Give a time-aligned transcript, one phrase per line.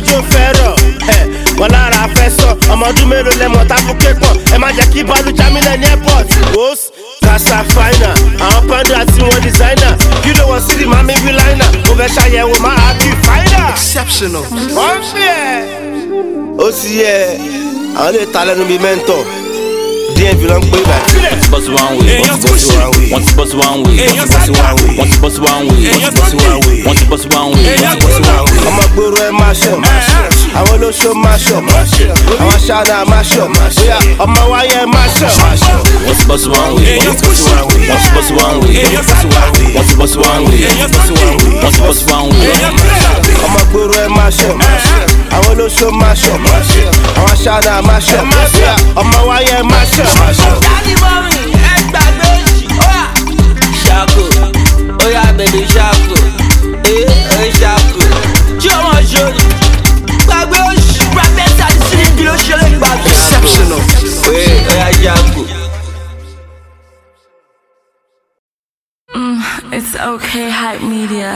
[0.00, 0.74] kójú fẹ́rọ̀
[1.58, 5.30] wọn lára fẹ́ sọ ọmọ ọdún mélòó lẹ́mọ̀ tábùkẹ́ pọ̀ ẹ má jẹ́ kí bọ́ọ̀lù
[5.38, 6.26] jámínà ní airport.
[6.56, 6.84] Rose
[7.24, 8.10] kasa fina
[8.46, 12.08] àwọn panda tí wọ́n designer kí ló wọ́n sí di mami bí liner mo fẹ́
[12.16, 13.60] ṣàyẹ̀wò máa bí fina.
[13.74, 14.44] Exceptional.
[14.76, 15.62] wọ́n fi ẹ̀.
[16.64, 17.16] ó sì yẹ
[17.98, 19.20] àwọn lè ta lẹ́nu bíi mẹ́ńtọ̀
[20.16, 21.50] dmv ló ń pè báyìí.
[21.50, 23.10] bust one way, want to bust one way.
[23.12, 24.96] want to bust one way, want to bust one way.
[24.98, 26.84] want to bust one way, want to bust one way.
[26.86, 28.60] want to bust one way, want to bust one way.
[28.68, 29.72] ọmọ gbòòrò ẹ máa ṣọ
[30.58, 31.56] àwọn olóṣó máa ṣọ
[32.40, 35.26] àwọn aṣáná máa ṣọ bóyá ọmọ wáyé máa ṣọ.
[36.06, 38.82] want to bust one way, want to bust one way, want to bust one way,
[39.74, 40.62] want to bust one way,
[41.62, 43.29] want to bust one way.
[43.44, 44.48] Ọmọ gbòòrò ẹ máa ṣọ
[45.36, 46.32] àwọn olóṣó máa ṣọ
[47.18, 48.18] àwọn aṣáná máa ṣọ
[48.52, 50.04] bóyá ọmọ wáyé máa ṣọ.
[50.64, 51.36] Dádì mọ́mí
[51.72, 52.66] ẹ gbàgbé òṣì.
[52.84, 53.02] Óyá
[53.84, 54.24] ṣàkó,
[55.04, 56.16] óyá bèbè ṣàkó,
[56.92, 57.06] ee
[57.40, 58.00] ẹ ṣàkó.
[58.60, 59.42] Tí o mọ̀ ṣòrí,
[60.26, 61.00] gbàgbé òṣì.
[61.14, 63.10] Private àti sílíǹdì ló ṣe lè gbàgbé.
[63.10, 63.82] Exceptional.
[64.34, 65.42] Ee óyá ṣàkó.
[69.14, 69.42] Mm,
[69.76, 71.32] it's okay, hype media.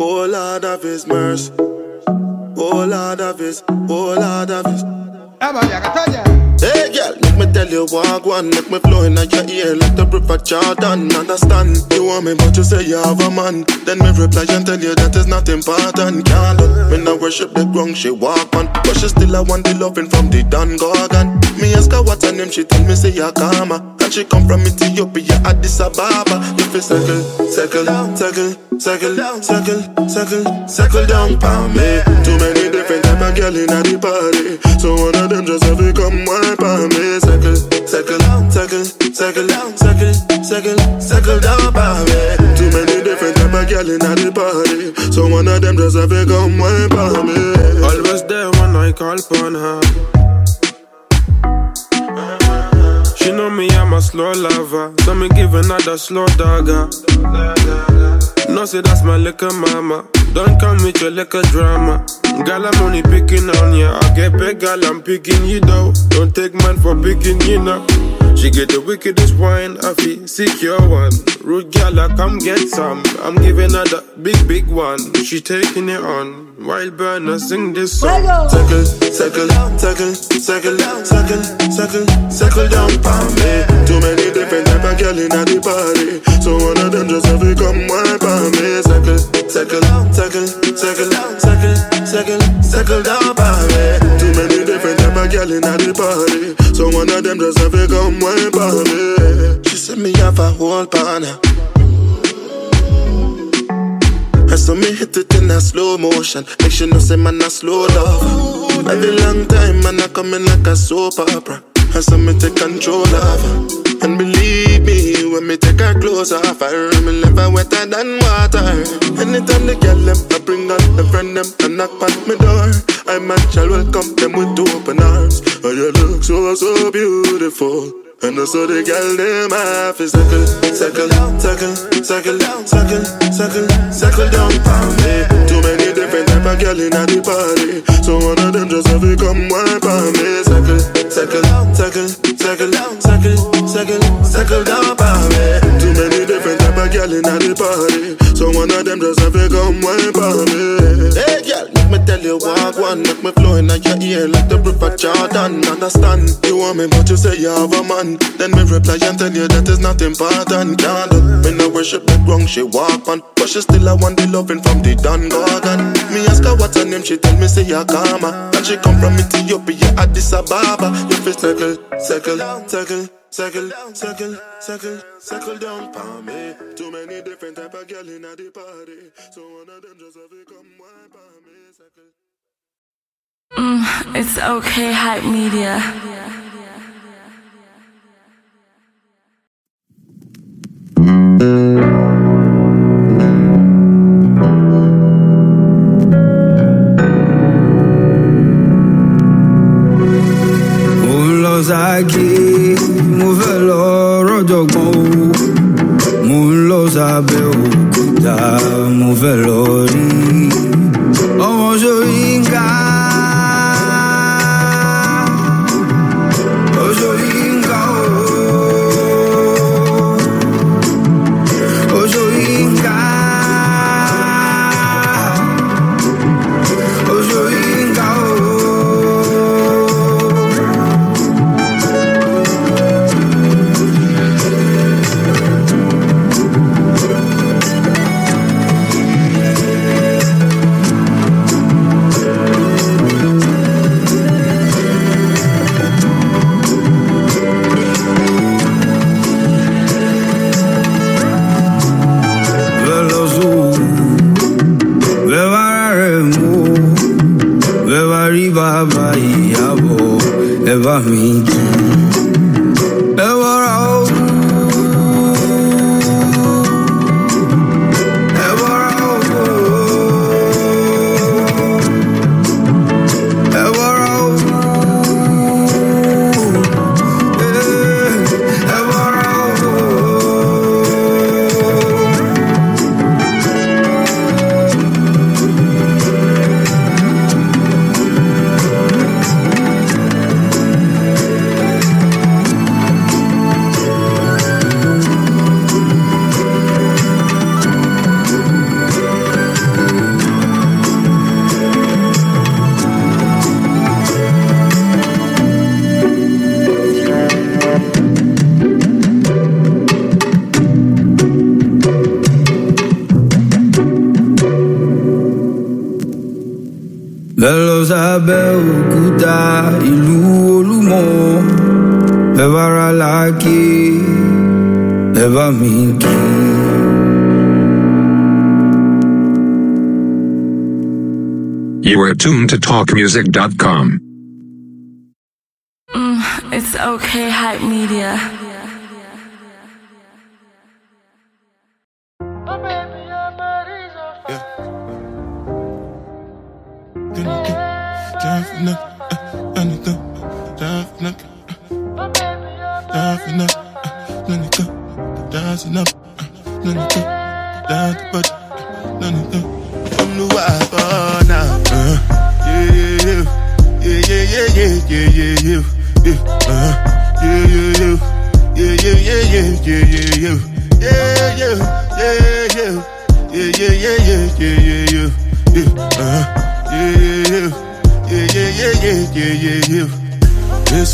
[0.00, 1.52] Oh Lord of His mercy.
[1.58, 4.82] Oh Lord of His, oh Lord of His.
[6.60, 9.96] Hey girl, make me tell you walk one, make me flow in your ear like
[9.96, 11.12] the river Jordan.
[11.14, 11.78] Understand?
[11.92, 13.64] You want me, but you say you have a man.
[13.84, 16.26] Then me reply and tell you that is not important.
[16.26, 19.66] Can't look, me not worship the ground she walk on, but she still I want
[19.66, 21.40] the loving from the Don Gorgon.
[21.58, 24.62] Me ask her what's her name, she tell me say Yakama, and she come from
[24.62, 26.40] Ethiopia, Addis Ababa.
[26.58, 27.20] If you circle,
[27.50, 27.84] circle,
[28.16, 32.00] circle, circle, circle, circle, circle down for me.
[32.24, 35.78] Too many different type of girl in the party, so one of them just have
[35.78, 37.20] to come wipe on me.
[37.20, 42.20] Circle, circle, circle, circle, circle, circle, circle down for me.
[42.56, 46.08] Too many different type of girl in the party, so one of them just have
[46.08, 47.40] to come wipe on me.
[47.84, 50.17] Always there when I call upon her.
[53.98, 54.94] A slow lover.
[55.00, 56.88] So me give another slow dagger.
[58.48, 60.06] No, say that's my liquor mama.
[60.34, 62.06] Don't come with your liquor drama.
[62.44, 63.98] Girl, I'm only picking on ya.
[64.00, 65.92] I get paid, girl, I'm picking you though.
[66.10, 67.84] Don't take man for picking you now.
[68.38, 71.10] She get the wickedest wine, I feel secure one.
[71.42, 73.02] Rude gal, I come get some.
[73.18, 75.00] I'm giving her the big, big one.
[75.24, 76.54] She taking it on.
[76.62, 78.22] Wild burner, sing this song.
[78.46, 83.66] Circle, circle, circle, circle, circle, circle, circle down for me.
[83.90, 87.42] Too many different type of girl in the party, so one of them just have
[87.42, 88.82] to come wipe on me.
[88.86, 89.18] Circle,
[89.50, 89.82] circle,
[90.14, 90.46] circle,
[90.78, 91.10] circle,
[91.42, 91.74] circle,
[92.06, 93.82] circle, circle down for me.
[94.18, 97.72] Too many different type of girl in the party, so one of them just have
[97.72, 99.62] to come wipe on me.
[99.68, 101.38] She said me have a whole partner.
[104.50, 106.44] And so me hit it in a slow motion.
[106.60, 108.86] Make sure no say man a slow love.
[108.86, 111.62] Every long time man a coming like a soap opera.
[111.94, 113.78] And so me take control of her.
[114.00, 118.84] And believe me, when me take her close off her, me never wetter than water.
[119.18, 122.70] Anytime they get them, I bring out the friend them and knock on my door.
[123.08, 125.42] I man shall welcome them with open arms.
[125.64, 127.97] Oh, you look so so beautiful.
[128.20, 130.42] And also the girl them half is circle,
[130.74, 131.06] circle,
[131.38, 131.70] circle,
[132.02, 132.34] circle,
[132.66, 135.22] circle, circle, circle down for me.
[135.46, 139.00] Too many different type of girl in the party, so one of them just have
[139.02, 140.42] to come wipe on me.
[140.42, 140.82] Circle,
[141.14, 141.46] circle,
[141.78, 143.38] circle, circle, circle,
[143.70, 145.47] circle, circle down for me.
[147.08, 151.08] Girl in the party, so one of them just have to come wipe on me.
[151.16, 154.48] Hey girl, make me tell you walk one, make me flow in your ear like
[154.48, 155.64] the river Jordan.
[155.64, 156.28] Understand?
[156.44, 158.20] You want me, but you say you have a man.
[158.36, 160.78] Then me reply and tell you that is not important.
[160.78, 164.20] Can't look, me no worship the ground she walk on, but she still I want
[164.20, 165.96] the loving from the Don Gorgon.
[166.12, 169.16] Me ask her what's her name, she tell me say Yakama, and she come from
[169.16, 170.92] Ethiopia, Addis Ababa.
[171.08, 172.38] You feel circle, circle,
[172.68, 173.17] circle.
[173.30, 176.54] Circle, circle, circle, circle down for me.
[176.74, 180.30] Too many different type of girl in the party, so one of them just have
[180.30, 181.52] to come wipe on me.
[181.76, 182.10] Circle.
[183.58, 185.82] Mm, it's okay, hype media.
[201.04, 202.37] mo ń lọ ságé
[206.98, 208.36] sábẹ́ òkúta
[208.98, 209.60] mo fẹ́ lọ
[209.90, 210.06] rí
[258.58, 260.06] bàbá ìyàbọ̀
[260.72, 261.62] ẹ bá mi kí
[263.26, 263.57] ẹ wá.
[332.28, 334.07] Tuned to talkmusic.com.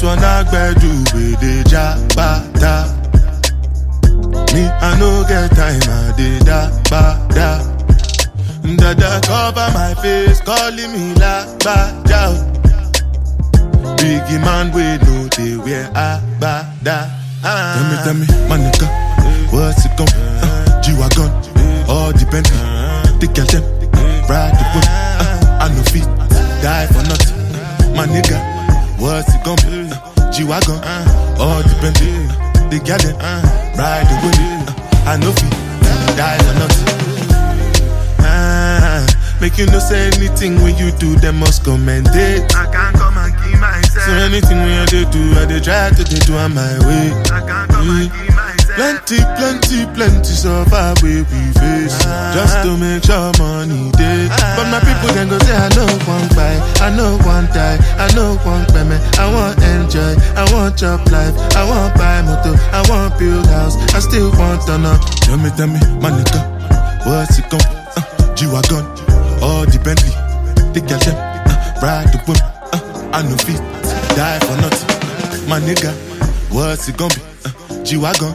[0.02, 2.91] I do with the jabata.
[4.52, 7.62] Me, I no get time, I did da ba da.
[8.76, 12.35] Dada cover my face, calling me la ba da.
[13.96, 17.08] Biggie man, we know they wear a ba da.
[17.43, 18.88] Tell me, tell me, my nigga,
[19.52, 21.31] what's it gon' uh, G-Wagon,
[21.88, 22.58] all the Bentley,
[23.20, 23.62] the girl them,
[24.29, 26.08] ride the whip, uh, I no fit,
[26.62, 28.40] die for nothing, my nigga,
[28.99, 29.84] what's it gon' be?
[30.35, 33.39] Uh, G-Wagon, uh, all the Bentley, uh, the girl them, uh,
[33.79, 35.51] ride the uh, I no fit,
[36.19, 36.89] die for nothing.
[38.19, 39.07] Ah,
[39.41, 42.53] make you no say anything when you do, them must commend it.
[42.53, 44.07] I can't come and keep myself.
[44.07, 47.15] So anything when you do, I they try to they do on my way.
[47.31, 48.44] I can't come and keep myself.
[48.75, 51.95] Plenty, plenty, plenty suffer we we face.
[52.35, 54.26] Just to make sure money day
[54.59, 58.11] But my people then go say I know one buy I know one die I
[58.19, 58.99] know one payment.
[59.19, 61.35] I want enjoy I want job life.
[61.54, 63.76] I want buy motor I want build house.
[63.95, 66.43] I still want to know Tell me, tell me, my nigga
[67.07, 68.83] What's it gon' uh, G-Wagon
[69.38, 70.11] All the Bentley
[70.75, 72.43] The girl them uh, Ride the whip
[72.75, 73.62] uh, I no fit
[74.19, 75.49] Die for nothing.
[75.49, 75.93] My nigga
[76.50, 78.35] What's it gon' be uh, G-Wagon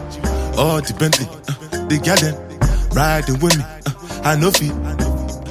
[0.59, 2.35] All the Bentley uh, The them
[2.91, 3.63] Riding with me.
[3.63, 5.08] Uh, I know fit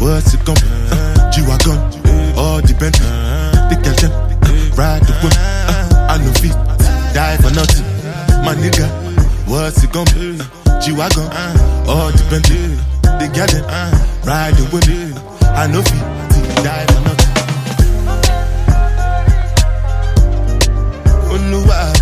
[0.00, 0.68] what's it gon' be?
[0.90, 1.78] Uh, G-Wagon,
[2.36, 3.06] all the Bentley,
[3.68, 6.56] the girl them, uh, ride the whip, uh, I no fit,
[7.14, 7.86] die for nothing.
[8.44, 8.86] My nigga,
[9.46, 10.38] what's it gon' be?
[10.40, 11.28] Uh, G-Wagon,
[11.88, 13.64] all the Bentley, the girl them,
[14.24, 16.04] ride the whip, uh, I no fit,
[16.64, 17.28] die for nothing.
[21.28, 21.97] Oluwa bona.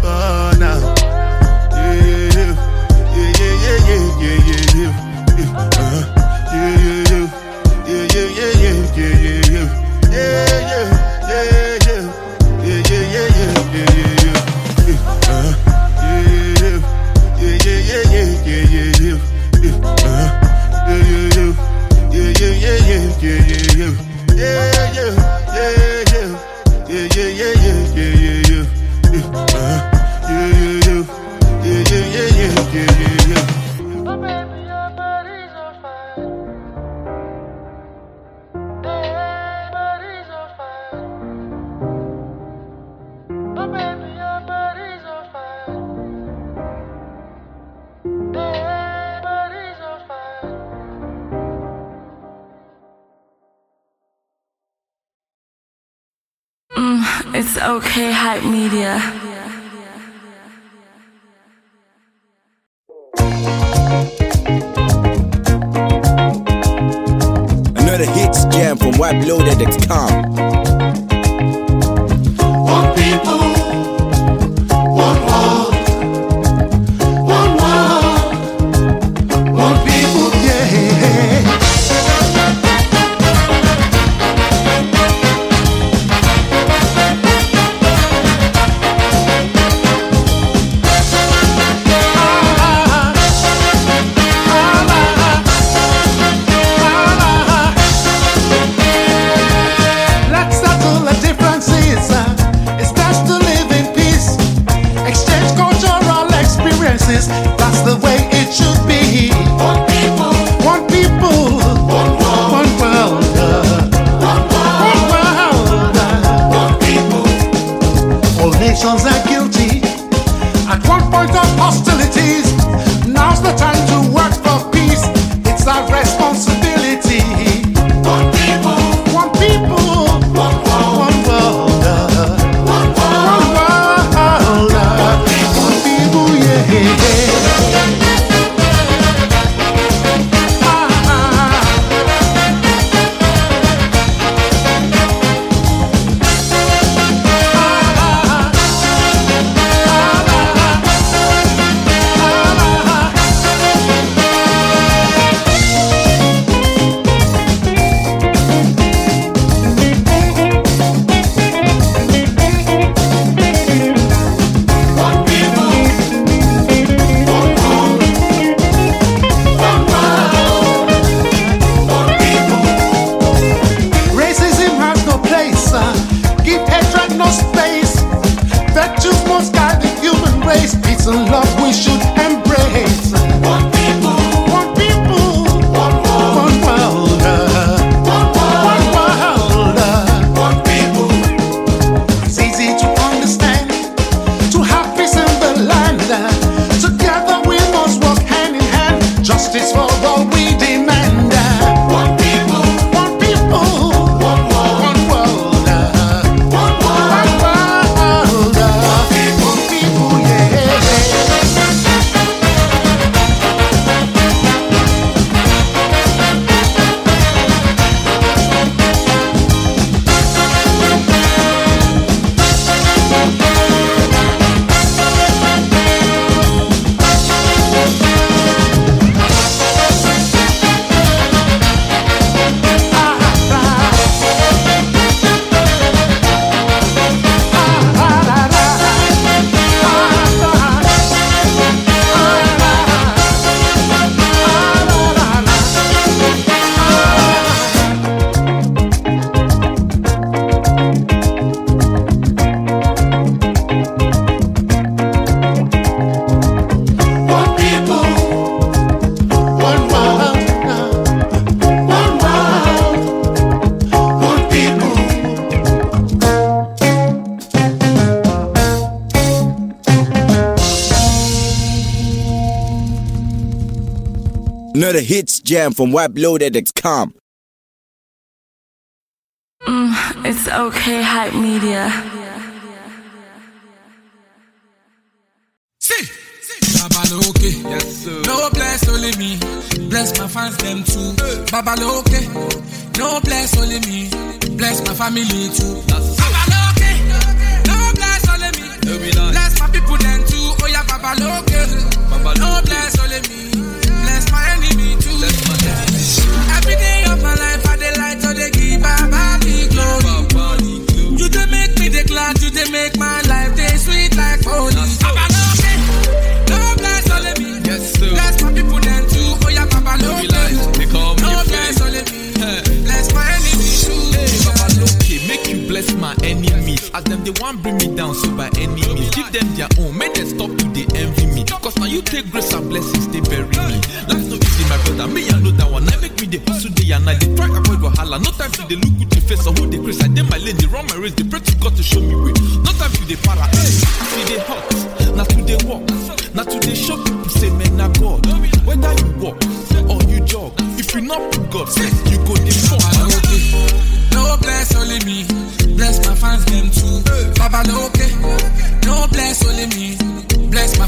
[57.76, 58.96] Okay, hype media.
[67.76, 70.75] Another hits jam from Waploaded.com.
[275.66, 277.14] Sam from Waploaded.com.
[279.66, 281.90] Mm, it's okay, hype media.
[285.80, 286.04] See,
[286.78, 288.22] Babaloke, yes, sir.
[288.26, 289.38] no bless only me,
[289.88, 291.10] bless my fans them too.
[291.50, 292.20] Babaloke,
[292.98, 294.08] no bless only me,
[294.56, 295.95] bless my family too.
[329.36, 329.92] them their own.
[329.98, 331.44] may they stop to they envy me.
[331.44, 333.76] Cause now you take grace and blessings, they bury me.
[334.08, 335.08] Life's no easy, my brother.
[335.12, 335.88] Me, I know that one.
[335.88, 337.20] I make me the hustle day and night.
[337.20, 338.22] They try avoid Wahala.
[338.22, 340.00] No time for they look with the face or who they grace.
[340.02, 341.14] I did my lane, they run my race.
[341.14, 342.32] They pray to God to show me way.
[342.64, 343.44] No time for they para.
[343.52, 343.72] Hey,
[344.14, 344.64] see they hot.
[345.16, 345.84] Now to they walk.
[346.32, 348.24] Now to they show people say, man, now God.
[348.64, 349.36] Whether you walk
[349.90, 352.80] or you jog, if you not put God, say, you go the fuck.
[354.14, 355.26] No bless only me.
[355.76, 357.04] Bless my fans, them too.
[357.36, 357.90] Baba, no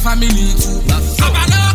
[0.09, 0.81] family too.
[1.23, 1.68] Abana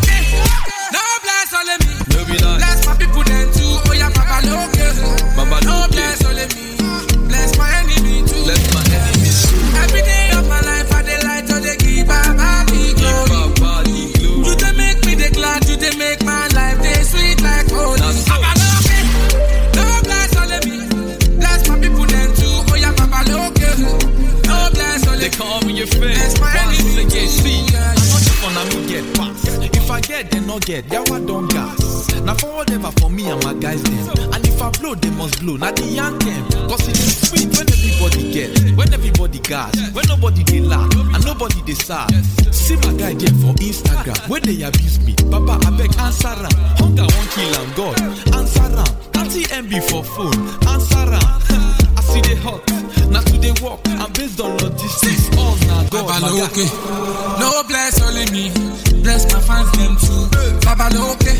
[30.54, 30.84] not get.
[30.86, 32.10] Yawa don't gas.
[32.22, 34.32] Now for whatever for me and my guys them.
[34.32, 35.56] And if I blow, they must blow.
[35.56, 36.44] Now the young them.
[36.68, 38.76] Cause it is sweet when everybody get.
[38.76, 39.74] When everybody gas.
[39.92, 40.90] When nobody they laugh.
[41.14, 42.10] And nobody they sad.
[42.54, 44.28] See my guy there for Instagram.
[44.28, 45.14] When they abuse me.
[45.30, 46.50] Papa, I beg answer am.
[46.78, 47.68] Hunger won't kill am.
[47.74, 48.00] God,
[48.34, 48.94] answer am.
[49.12, 50.38] 30 MB for phone.
[50.68, 50.94] Answer.
[51.96, 52.62] I see they hot.
[53.10, 53.80] Now to they walk.
[53.86, 55.36] I'm based on logistics.
[55.36, 56.22] All now God.
[56.22, 56.28] my.
[56.28, 57.40] Babaloke.
[57.40, 58.63] No bless only me.
[59.04, 60.28] Bless my fans them too.
[60.64, 61.32] Babaloke.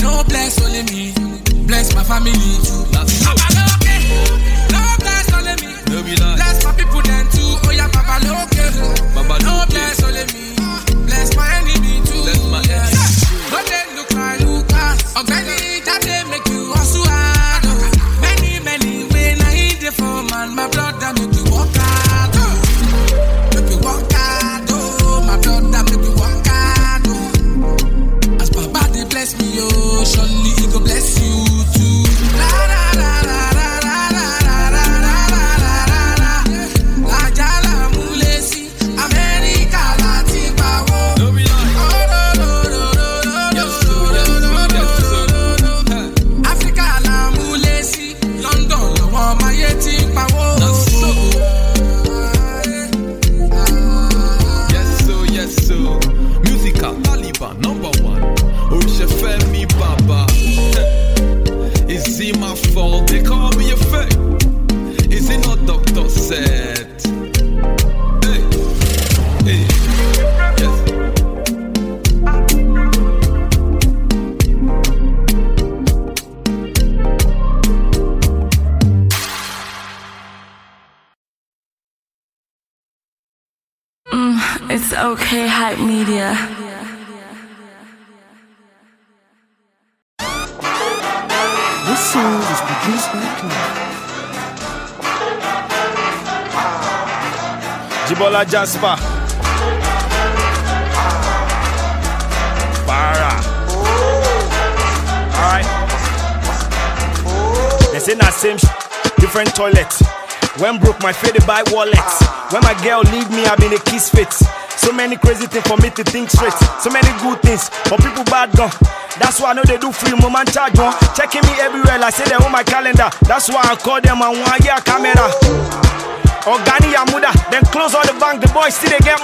[0.00, 1.12] No bless only me.
[1.66, 2.30] Bless my family
[2.62, 2.86] too.
[2.94, 3.94] Babaloke.
[4.70, 5.74] No bless only me.
[5.90, 6.36] No be lie.
[6.36, 7.58] Bless my people them too.
[7.66, 9.42] Oh yeah, Babaloke.
[9.42, 10.54] No bless only me.
[11.06, 12.22] Bless my enemy too.
[12.22, 13.50] Bless my enemy Yeah.
[13.50, 15.16] But they look like Lucas.
[15.16, 16.03] Organic that
[98.64, 98.96] Jasper.
[102.88, 103.36] Para.
[105.36, 105.68] Alright.
[107.92, 108.64] They say na same sh-
[109.20, 109.92] different toilet.
[110.56, 111.98] When broke my faded by wallet.
[112.48, 114.32] When my girl leave me, I been a kiss fit.
[114.32, 116.56] So many crazy things for me to think straight.
[116.80, 118.72] So many good things for people bad gone.
[119.20, 120.94] That's why I know they do free moment charge one.
[121.14, 123.10] Checking me everywhere, like say they on my calendar.
[123.28, 125.28] That's why I call them and one year camera.
[126.44, 129.18] Organi Yamuda, then close all the bank, the boys still they get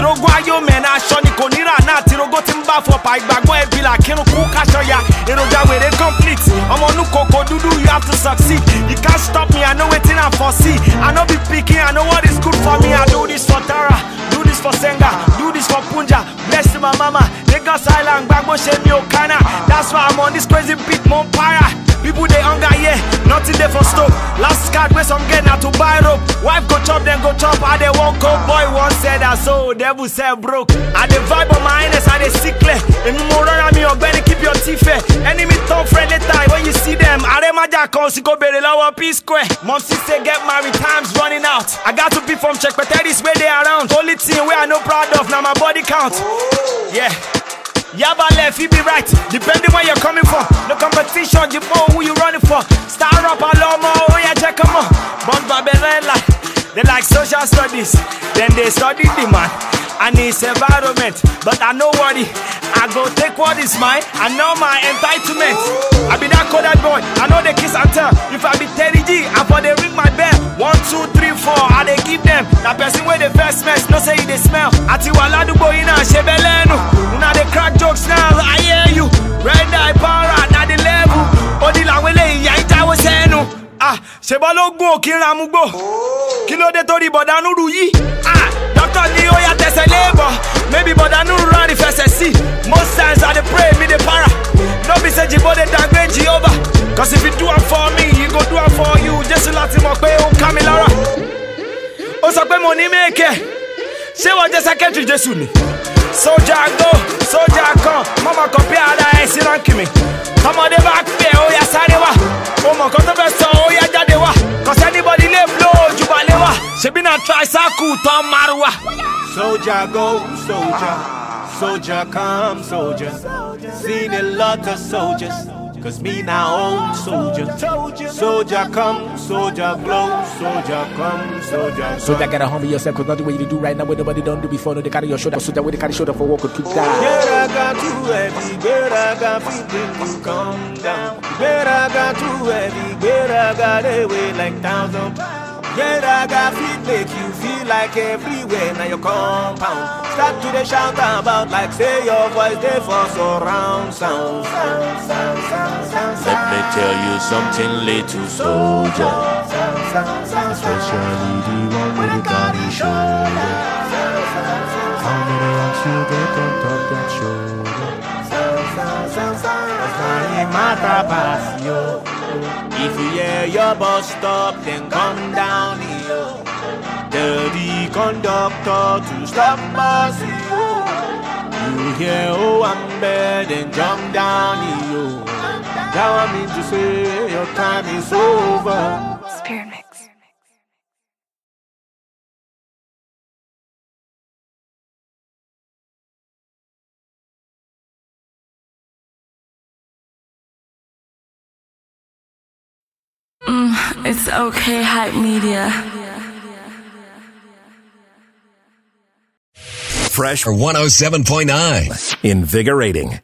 [0.00, 0.14] mula.
[0.14, 2.02] Tirogo ayo man, aṣọ ni kò níra náà.
[2.06, 4.98] Tirogo ti ń bá fọ pa ìgbàgbọ́ ẹbí là kírun kú káṣọ ya.
[5.26, 6.50] Èròjà wèrè complete.
[6.70, 8.62] Ọmọ inú kòkó dúdú, you have to succeed.
[8.88, 10.78] You can't stop me, I know wetin I foresee.
[11.02, 12.92] I know be pikin, I know what is good for me.
[12.94, 13.96] I do this for Tara,
[14.30, 16.24] do this for Senga, do this for Punja.
[16.48, 19.38] Bless my mama, Lagos Island, gbàgbọ́ ṣe mi ò kánà.
[19.68, 21.66] That's why I'm on this crazy beat, mo para.
[22.02, 22.94] People they hunger, yeah,
[23.26, 24.14] nothing there for stove.
[24.38, 26.20] Last card where some get now to buy rope.
[26.44, 27.58] Wife go chop, then go chop.
[27.60, 28.30] I they won't go.
[28.46, 30.68] Boy once said that, so devil said broke.
[30.92, 32.76] I the vibe on my highness, I they sickle.
[33.08, 35.00] And more on me, or Benny, keep your teeth fair.
[35.24, 37.24] Enemy top friend later when you see them.
[37.24, 39.48] I dem maja come, si go bere lower P square.
[39.64, 41.72] Mom sister get married, time's running out.
[41.88, 43.88] I got to be from check, but that is where they around.
[43.96, 46.12] Only thing where I no proud of, now my body count.
[46.92, 47.08] Yeah.
[47.96, 49.08] Yaba left, he be right.
[49.32, 50.44] Depending where you're coming from.
[50.68, 52.60] No competition, you know who you running for.
[52.92, 54.92] Star up, Alomo, oh yeah, check 'em out.
[55.24, 56.37] Bon Babelella.
[56.74, 57.92] They like social studies.
[58.34, 59.50] Then they study the man
[60.00, 61.18] and his environment.
[61.44, 62.28] But I know worry.
[62.78, 64.04] I go take what is mine.
[64.14, 65.56] I know my entitlement.
[66.06, 67.00] I be that coded boy.
[67.18, 68.12] I know the kiss and tell.
[68.30, 70.36] If I be Terry G, I for they ring my bell.
[70.60, 71.56] One, two, three, four.
[71.58, 72.46] I they give them.
[72.62, 74.70] That person where they first mess, no say they smell.
[74.86, 76.76] Ati wala du boy na shebelenu.
[77.16, 78.38] Una they crack jokes now.
[78.38, 79.06] I hear you.
[79.42, 81.24] Red eye power na the level.
[81.64, 83.17] Odi la wele iya itawo senu.
[83.80, 85.62] Ah, ṣèbọ́ ló gún òkè ramugbó.
[86.46, 87.90] Kí ló dé torí bọ̀dá nùrù yìí?
[88.26, 90.30] Ah, dọ́kítọ̀ ní ó yà tẹ̀sẹ̀ léèbọ̀.
[90.72, 92.28] Maybe bọ̀dá nùrù rán ìfẹsẹ̀ sí.
[92.68, 94.26] Most times I dey pray me dey para.
[94.88, 96.54] No be say jìbọn dey downgrade Jehovah.
[96.96, 99.14] Cause if you do am for me, he go do am for you.
[99.30, 100.86] Jésù láti mọ̀ pé ó ń ká mi lára.
[102.22, 103.32] Ó sọ pé mo ní mẹ́kẹ̀.
[104.18, 105.46] Ṣé wọ́n jẹ́ sẹ́kẹ́tìrì Jésù ni?
[106.12, 106.90] Sójà go,
[107.30, 109.84] sójà kan, mọ́mọ́ kan bí ara ẹ̀ sí ránkì mi.
[110.42, 112.10] Tọmọdé bá pè ó yá sáré wá.
[112.68, 114.30] Ó mọ̀ kan tó fẹ́ sọ ó yá jáde wá.
[114.64, 116.52] Cause anybody lè blow ojú balẹ̀ wá.
[116.82, 118.70] Ṣebí na tricycle tán márùwá.
[119.34, 120.06] Soldier go,
[120.46, 120.96] soldier.
[121.60, 123.12] Soldier come, soldier.
[123.82, 125.34] Seen a lot of soldiers.
[125.82, 127.46] Cause me now old soldier.
[128.10, 133.38] Soldier come, soldier blow, soldier come, soldier So that gotta humble yourself, cause nothing what
[133.38, 135.52] you do right now, what nobody don't do before, no, they carry your shoulder, so
[135.52, 136.74] that way they carry shoulder for walk or keep down.
[136.74, 141.20] Better got too heavy, i got feeling to come down.
[141.38, 145.47] Better got too heavy, i got away like thousand pounds.
[145.78, 150.06] Better got feet make you feel like everywhere now your compound.
[150.14, 154.44] Start to the shout about like say your voice they for surround sound.
[154.44, 159.14] sound, sound, sound, sound, Let me tell you something, little soldier.
[160.50, 163.48] Especially the one with the body shoulder.
[165.04, 167.78] How many wants you get on top that shoulder?
[169.78, 172.17] That's why it matter pass you.
[172.84, 176.44] If you hear your bus stop, then come down here.
[177.10, 180.48] Tell the conductor to stop bus you.
[181.78, 185.24] You hear oh I'm bad, then jump down here.
[185.94, 189.17] Now I to say your time is over.
[204.06, 205.70] It's okay, hype media.
[209.54, 212.24] Fresh for 107.9.
[212.24, 213.20] Invigorating.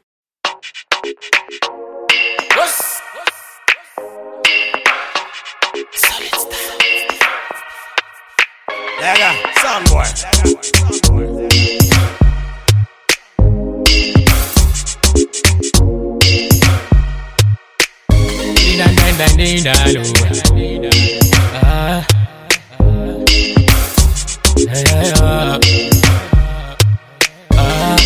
[21.56, 22.04] Ah.
[24.56, 25.58] Yeah, yeah, yeah.
[27.52, 27.96] Ah.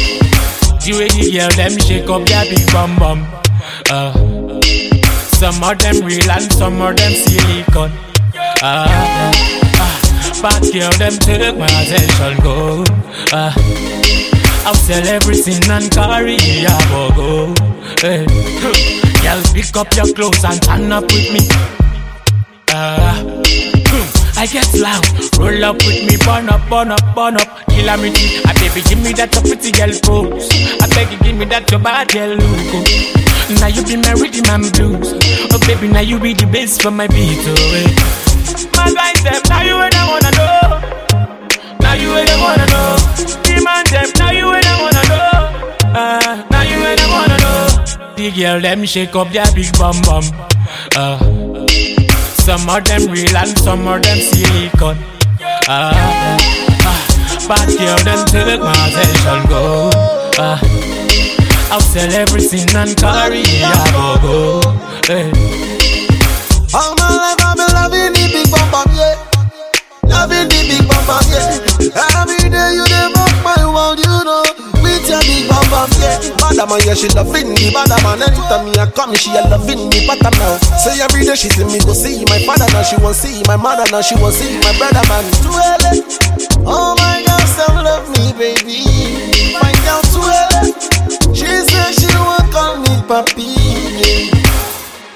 [0.84, 3.26] The way the girl them shake up their big bum bum.
[3.90, 4.12] Ah.
[5.32, 7.92] Some of them real and some of them silicone.
[8.60, 9.32] Ah.
[9.80, 9.94] ah.
[10.42, 12.84] Bad girl them take my attention go.
[13.32, 13.54] Ah.
[14.66, 16.76] I'll sell everything and carry a
[17.16, 17.54] go.
[18.02, 19.07] Hey.
[19.28, 21.40] Girl, pick up your clothes and turn up with me.
[22.70, 23.20] Ah.
[24.40, 25.04] I get loud,
[25.36, 28.08] roll up with me, burn up, burn up, burn up, kill me.
[28.48, 30.48] Ah, baby, give me that your pretty girl pose.
[30.80, 32.72] I beg you, give me that your bad girl look.
[33.60, 35.12] Now you be my rhythm and blues.
[35.52, 37.36] Oh baby, now you be the bass for my beat.
[37.44, 37.92] Oh, eh.
[38.72, 40.80] My guys, now you ain't I wanna know.
[41.84, 42.96] Now you ain't I wanna know.
[43.44, 45.68] Demand them, now you ain't I wanna know.
[45.92, 46.47] Ah,
[48.28, 50.22] The girl them shake up their big bum bum.
[51.00, 51.16] Ah.
[52.44, 54.98] Some of them real and some of them silicone.
[55.64, 56.36] Ah,
[56.84, 59.88] ah, bad girl them take my attention go.
[60.36, 60.60] Ah,
[61.72, 64.60] I'll sell everything and carry a go go.
[65.08, 65.32] Hey.
[66.76, 69.16] All my life I've been loving the big bum bum, yeah.
[70.04, 72.20] Loving the big bum bum, yeah.
[72.20, 72.87] Every day you
[76.58, 77.70] Bad man, yeah, she loving me.
[77.70, 80.02] Bad man, anytime me I come, she a loving me.
[80.10, 82.82] But now, say every day she see me go see my father now.
[82.82, 84.02] She want see my mother now.
[84.02, 85.22] She want see my brother man.
[85.46, 86.02] Early.
[86.66, 88.82] Oh my God, some love me, baby.
[89.54, 90.26] Find out too.
[91.30, 93.54] She said she want call me papi.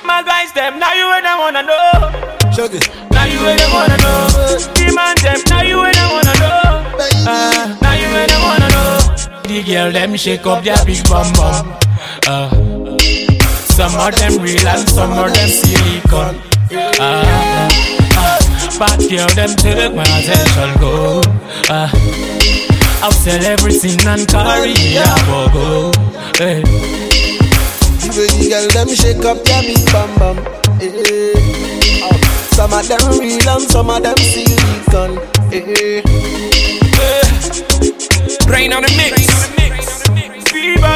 [0.07, 1.91] My guys them now you ain't I wanna know.
[2.55, 2.79] Shuggy.
[3.11, 4.31] Now you ain't I wanna know.
[4.79, 6.63] Demand them now you ain't I wanna know.
[7.27, 7.92] Ah, now
[9.53, 11.77] The girl them shake up their big bum bum.
[12.25, 12.49] Ah,
[13.77, 16.41] some of them real and some of them silicone.
[16.99, 17.69] Ah,
[18.17, 18.39] ah,
[18.79, 21.21] bad girl them take my attention go.
[21.69, 21.93] Ah,
[23.05, 25.93] I'll sell everything and carry a go go.
[26.41, 26.63] Hey.
[28.09, 30.39] The girl them shake up their big bam bam.
[30.81, 32.09] Eh.
[32.09, 32.17] Oh,
[32.57, 35.19] Some of them real and some of them silicone.
[35.53, 36.01] Eh.
[38.49, 39.22] Rain on the mix.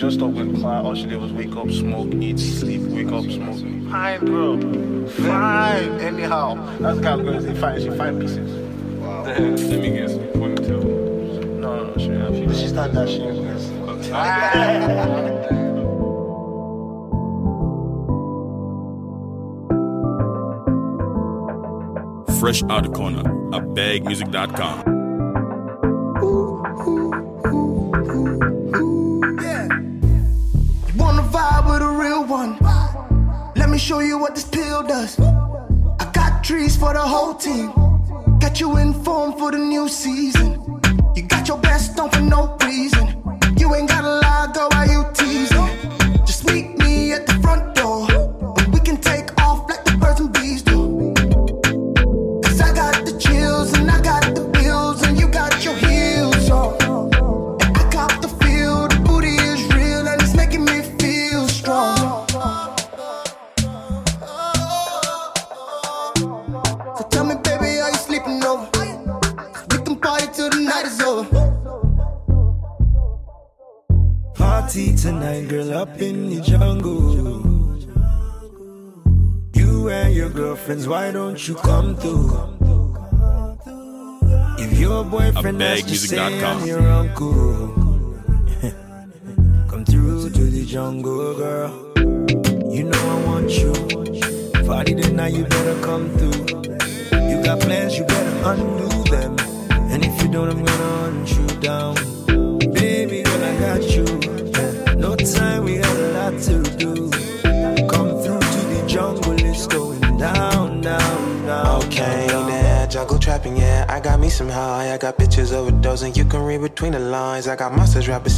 [0.00, 0.86] She just stopped with client.
[0.86, 3.58] All she did was wake up, smoke, eat, sleep, wake up, smoke.
[3.90, 5.06] Fine, bro.
[5.08, 6.00] Fine.
[6.00, 7.82] Anyhow, that's the kind of girl say fine.
[7.82, 8.50] She fine pieces.
[8.98, 9.24] Wow.
[9.24, 10.12] Let me guess.
[10.14, 11.58] Ponytail.
[11.58, 12.56] No, no, she have.
[12.56, 13.30] She's not that shit.
[22.40, 23.20] fresh out the corner.
[23.54, 24.99] At bagmusic.com.
[33.90, 35.18] show you what this pill does.
[35.18, 37.72] I got trees for the whole team.
[38.38, 40.80] Got you informed for the new season.
[41.16, 42.56] You got your best on for no
[85.78, 87.14] boyfriend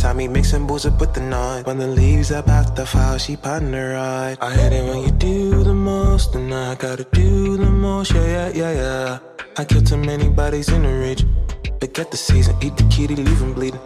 [0.03, 1.63] beside me, mixing booze up with the nine.
[1.63, 4.37] When the leaves about the file, she on the ride.
[4.41, 8.13] I hate it when you do the most, and I gotta do the most.
[8.13, 9.19] Yeah, yeah, yeah, yeah.
[9.57, 11.25] I killed too many bodies in the ridge.
[11.79, 13.81] Forget the season, eat the kitty, leave him bleeding.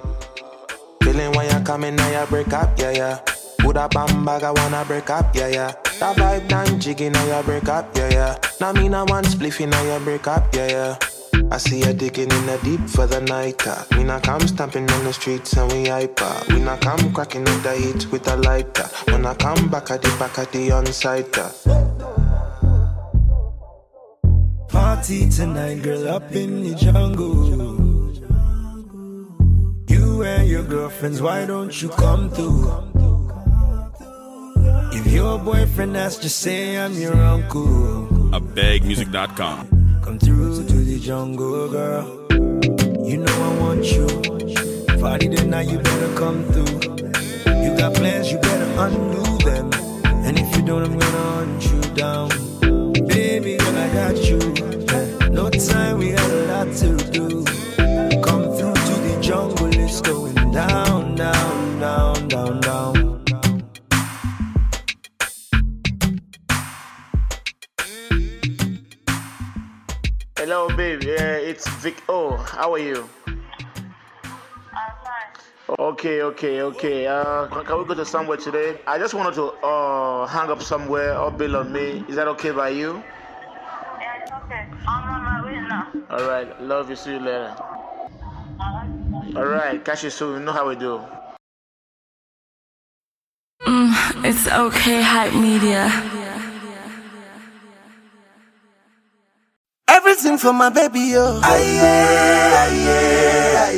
[1.02, 3.16] Feeling when you come in, now y'all break up, yeah, yeah.
[3.59, 5.72] Put a bam bag, I wanna break up, yeah, yeah.
[6.00, 8.38] That vibe done jiggy, now y'all break up, yeah, yeah.
[8.59, 11.15] Now me, now one spliffy, now y'all break up, yeah, yeah.
[11.50, 13.66] I see you digging in the deep for the night.
[13.66, 13.85] Uh.
[13.96, 16.42] We not come stamping on the streets and we hyper.
[16.48, 18.88] We not come cracking up the heat with a lighter.
[19.11, 21.38] When I come back at the back at the on-site.
[21.38, 21.50] Uh.
[24.68, 27.46] Party tonight, girl, up in the jungle.
[29.88, 32.72] You and your girlfriends, why don't you come through?
[34.92, 39.75] If your boyfriend has just say I'm your uncle, At bagmusic.com.
[41.07, 42.05] jungle, girl.
[43.07, 44.09] You know I want you.
[44.99, 46.81] Party tonight, you better come through.
[47.62, 49.71] You got plans, you better undo them.
[50.27, 52.29] And if you don't, I'm gonna hunt you down.
[53.07, 54.40] Baby girl, I got you.
[55.31, 57.45] No time, we got a lot to do.
[58.27, 61.56] Come through to the jungle, it's going down, down, down,
[71.87, 72.03] Vic.
[72.09, 73.09] Oh, how are you?
[73.29, 73.37] I'm
[75.07, 75.79] fine.
[75.79, 77.07] Okay, okay, okay.
[77.07, 78.81] Uh, can- can we go to somewhere today?
[78.88, 82.03] I just wanted to uh hang up somewhere or bill on me.
[82.09, 82.90] Is that okay by you?
[82.99, 84.66] Yeah, it's okay.
[84.83, 85.87] I'm on my way now.
[86.11, 86.51] All right.
[86.61, 86.96] Love you.
[86.96, 87.55] See you later.
[89.38, 89.79] All right.
[89.85, 90.40] Catch you soon.
[90.40, 90.99] You know how we do.
[93.62, 96.25] Mm, it's okay, hype media.
[99.88, 101.40] Everything for my baby, yo.
[101.42, 102.88] Aye, aye,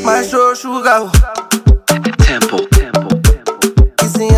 [0.00, 1.10] aye, my show sugar.
[1.86, 2.66] Temple, temple,
[3.20, 3.86] temple.
[3.98, 4.30] Kissing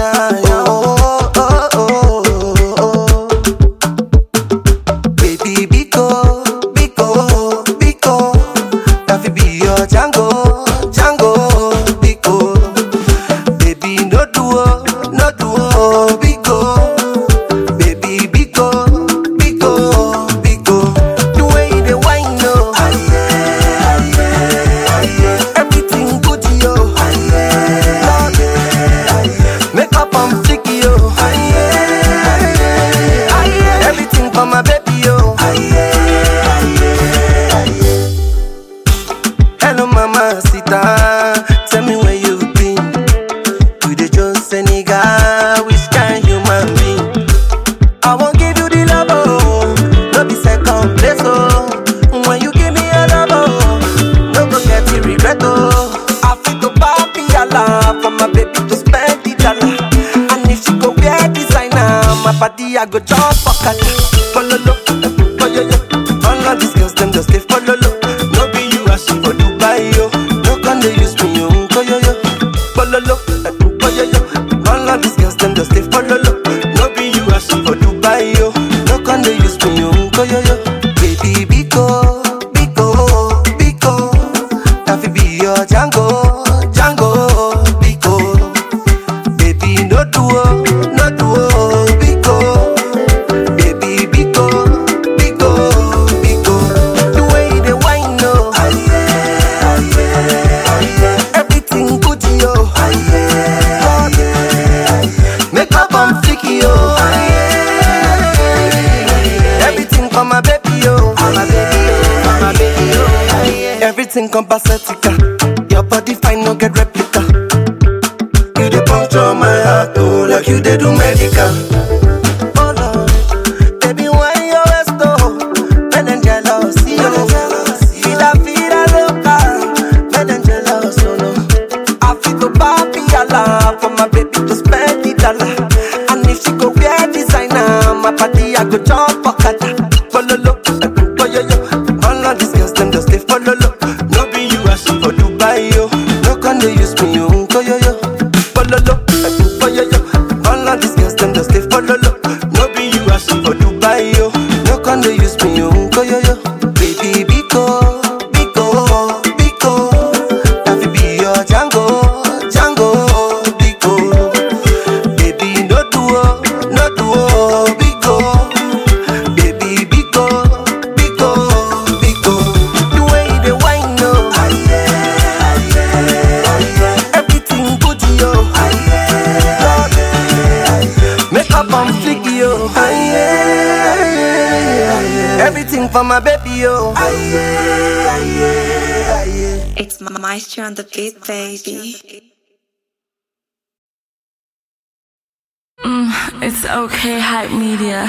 [196.85, 198.07] okay, hype media.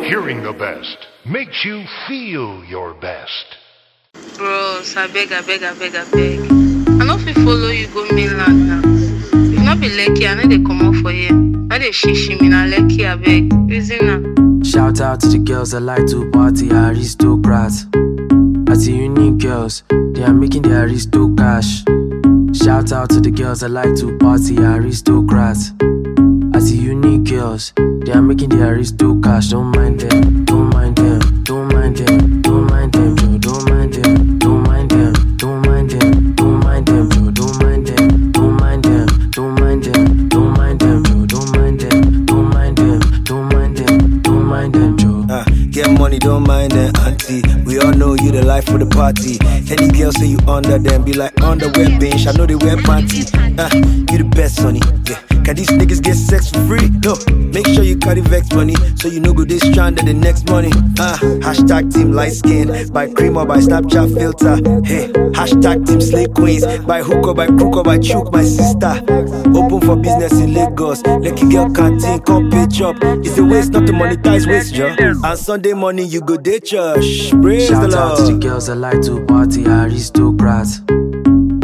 [0.00, 3.46] Hearing the best makes you feel your best.
[4.38, 6.40] Bros, I beg, I beg, I beg, I beg.
[7.00, 8.80] I no fit follow you go mainland now.
[8.84, 11.32] If not be lucky, I know they come out for here.
[11.32, 13.52] Now they shishi me na lucky, I beg.
[13.68, 14.20] Reason now.
[14.64, 17.86] Shout out to the girls that like to party, aristocrats.
[18.70, 19.82] As the unique girls,
[20.14, 21.82] they are making the aristo cash.
[22.56, 25.72] Shout out to the girls that like to party, aristocrats.
[26.54, 29.48] I see unique girls, they are making the aristo cash.
[29.48, 32.42] Don't mind them, don't mind them, don't mind them,
[48.58, 49.38] life for the party.
[49.72, 52.26] Any girl say you under them, be like underwear bench.
[52.26, 53.22] I know they wear panty.
[53.58, 53.68] Uh,
[54.12, 54.80] you the best, honey.
[55.08, 55.37] Yeah.
[55.48, 56.90] Can these niggas get sex for free?
[57.02, 57.16] No.
[57.32, 60.46] Make sure you cut carry vex money, so you know go this stranded the next
[60.50, 60.68] money.
[61.00, 64.56] Uh, hashtag team light skin, by cream or by Snapchat filter.
[64.84, 69.00] Hey, hashtag team slay queens, by hook or by crook or by choke, my sister.
[69.56, 71.02] Open for business in Lagos.
[71.06, 72.96] Lucky girl canteen, come pay chop.
[73.24, 74.94] It's a waste not to monetize waste, yo.
[74.98, 77.30] And Sunday morning you go day church.
[77.40, 80.82] Praise Shout the out to the girls that like to party, aristocrats.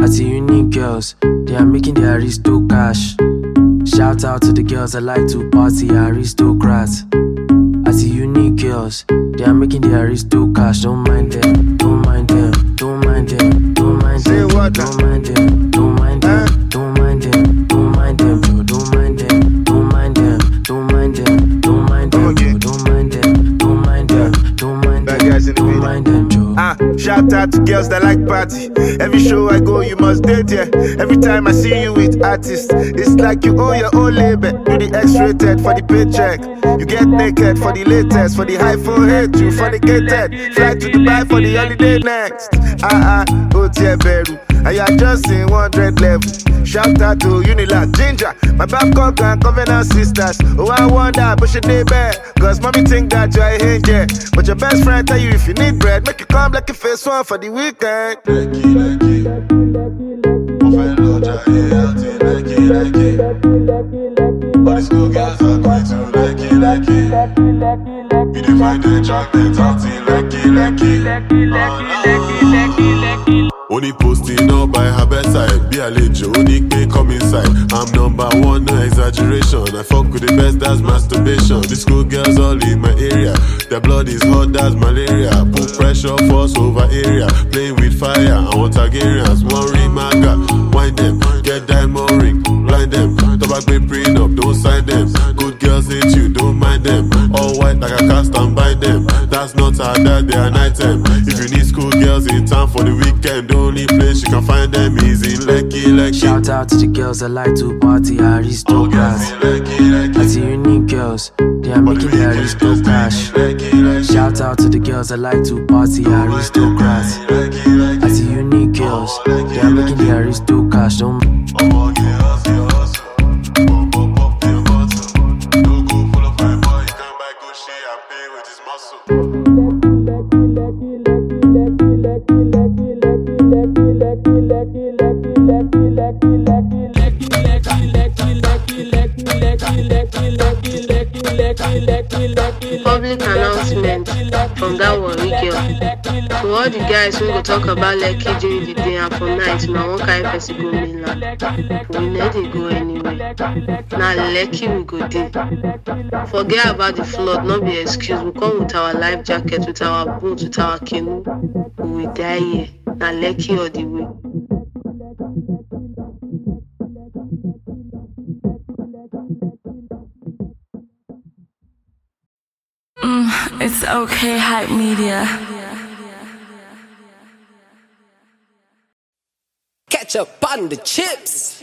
[0.01, 3.15] As the unique girls, they are making the aristo cash.
[3.85, 7.03] Shout out to the girls that like to party, aristocrats.
[7.85, 10.81] I see unique girls, they are making the aristo cash.
[10.81, 13.64] Don't mind them, don't mind them, don't mind them,
[27.15, 28.69] Out to girls that like party.
[28.99, 30.67] Every show I go, you must date, yeah.
[30.99, 34.51] Every time I see you with artists, it's like you own your own label.
[34.51, 36.41] Do the X-rated for the paycheck.
[36.79, 40.53] You get naked for the latest, for the high forehead, you fornicated.
[40.55, 42.49] Fly to Dubai for the holiday next.
[42.83, 44.37] Ah ah, oh dear Beru.
[44.65, 46.44] And you are just in 100 level.
[46.65, 50.37] Shout out to Unilag, Ginger, my Babcock and Covenant sisters.
[50.57, 52.17] Oh, I wonder, but she day bad.
[52.39, 54.07] Cause mommy think that you're a angel.
[54.33, 56.73] But your best friend tell you if you need bread, make you come like a
[56.73, 58.17] face one for the weekend.
[64.65, 67.09] But the school girls are going to lucky, lucky.
[68.33, 71.05] We dey find the chocolate salty, lucky, lucky.
[73.75, 75.69] Only posting up by her bedside.
[75.69, 77.51] Be a lejo, only pay come inside.
[77.73, 79.67] I'm number one, no exaggeration.
[79.75, 81.59] I fuck with the best, that's masturbation.
[81.59, 83.35] The school girls all in my area.
[83.67, 85.27] Their blood is hot, that's malaria.
[85.51, 87.27] Put pressure, force over area.
[87.51, 89.43] Playing with fire, I want Targaryens.
[89.43, 90.39] One ring, maga,
[90.71, 91.19] wind them.
[91.43, 93.17] Get diamond ring, blind them.
[93.17, 95.11] Tobacco prenup, don't sign them.
[95.35, 97.11] Good girls hate you, don't mind them.
[97.35, 99.03] All white like a cast and bind them.
[99.85, 101.03] That's not how that they are an item.
[101.27, 104.43] If you need school girls in town for the weekend, the only place you can
[104.43, 106.21] find them is in Lekki, Lekki.
[106.21, 109.31] Shout out to the girls that like to party, aristocrats.
[110.17, 113.31] As the unique girls, they are making the aristo cash.
[114.07, 117.17] Shout out to the girls that like to party, aristocrats.
[118.15, 120.97] The unique girls, oh, they are making the aristo cash.
[120.97, 121.24] Don't
[146.65, 149.87] all the guys who go talk about Lekki during the day and for night, na
[149.87, 151.21] one kind of person go mainland.
[151.93, 153.35] We no dey go anywhere.
[153.91, 155.29] Na Lekki we go dey.
[156.27, 158.19] Forget about the flood, no be excuse.
[158.23, 161.23] We come with our life jacket, with our boat, with our canoe.
[161.77, 162.67] We die here.
[162.95, 164.07] Na Lekki all the way.
[173.03, 175.54] Mm, it's okay, hype media.
[180.15, 181.61] Ketchup on the chips.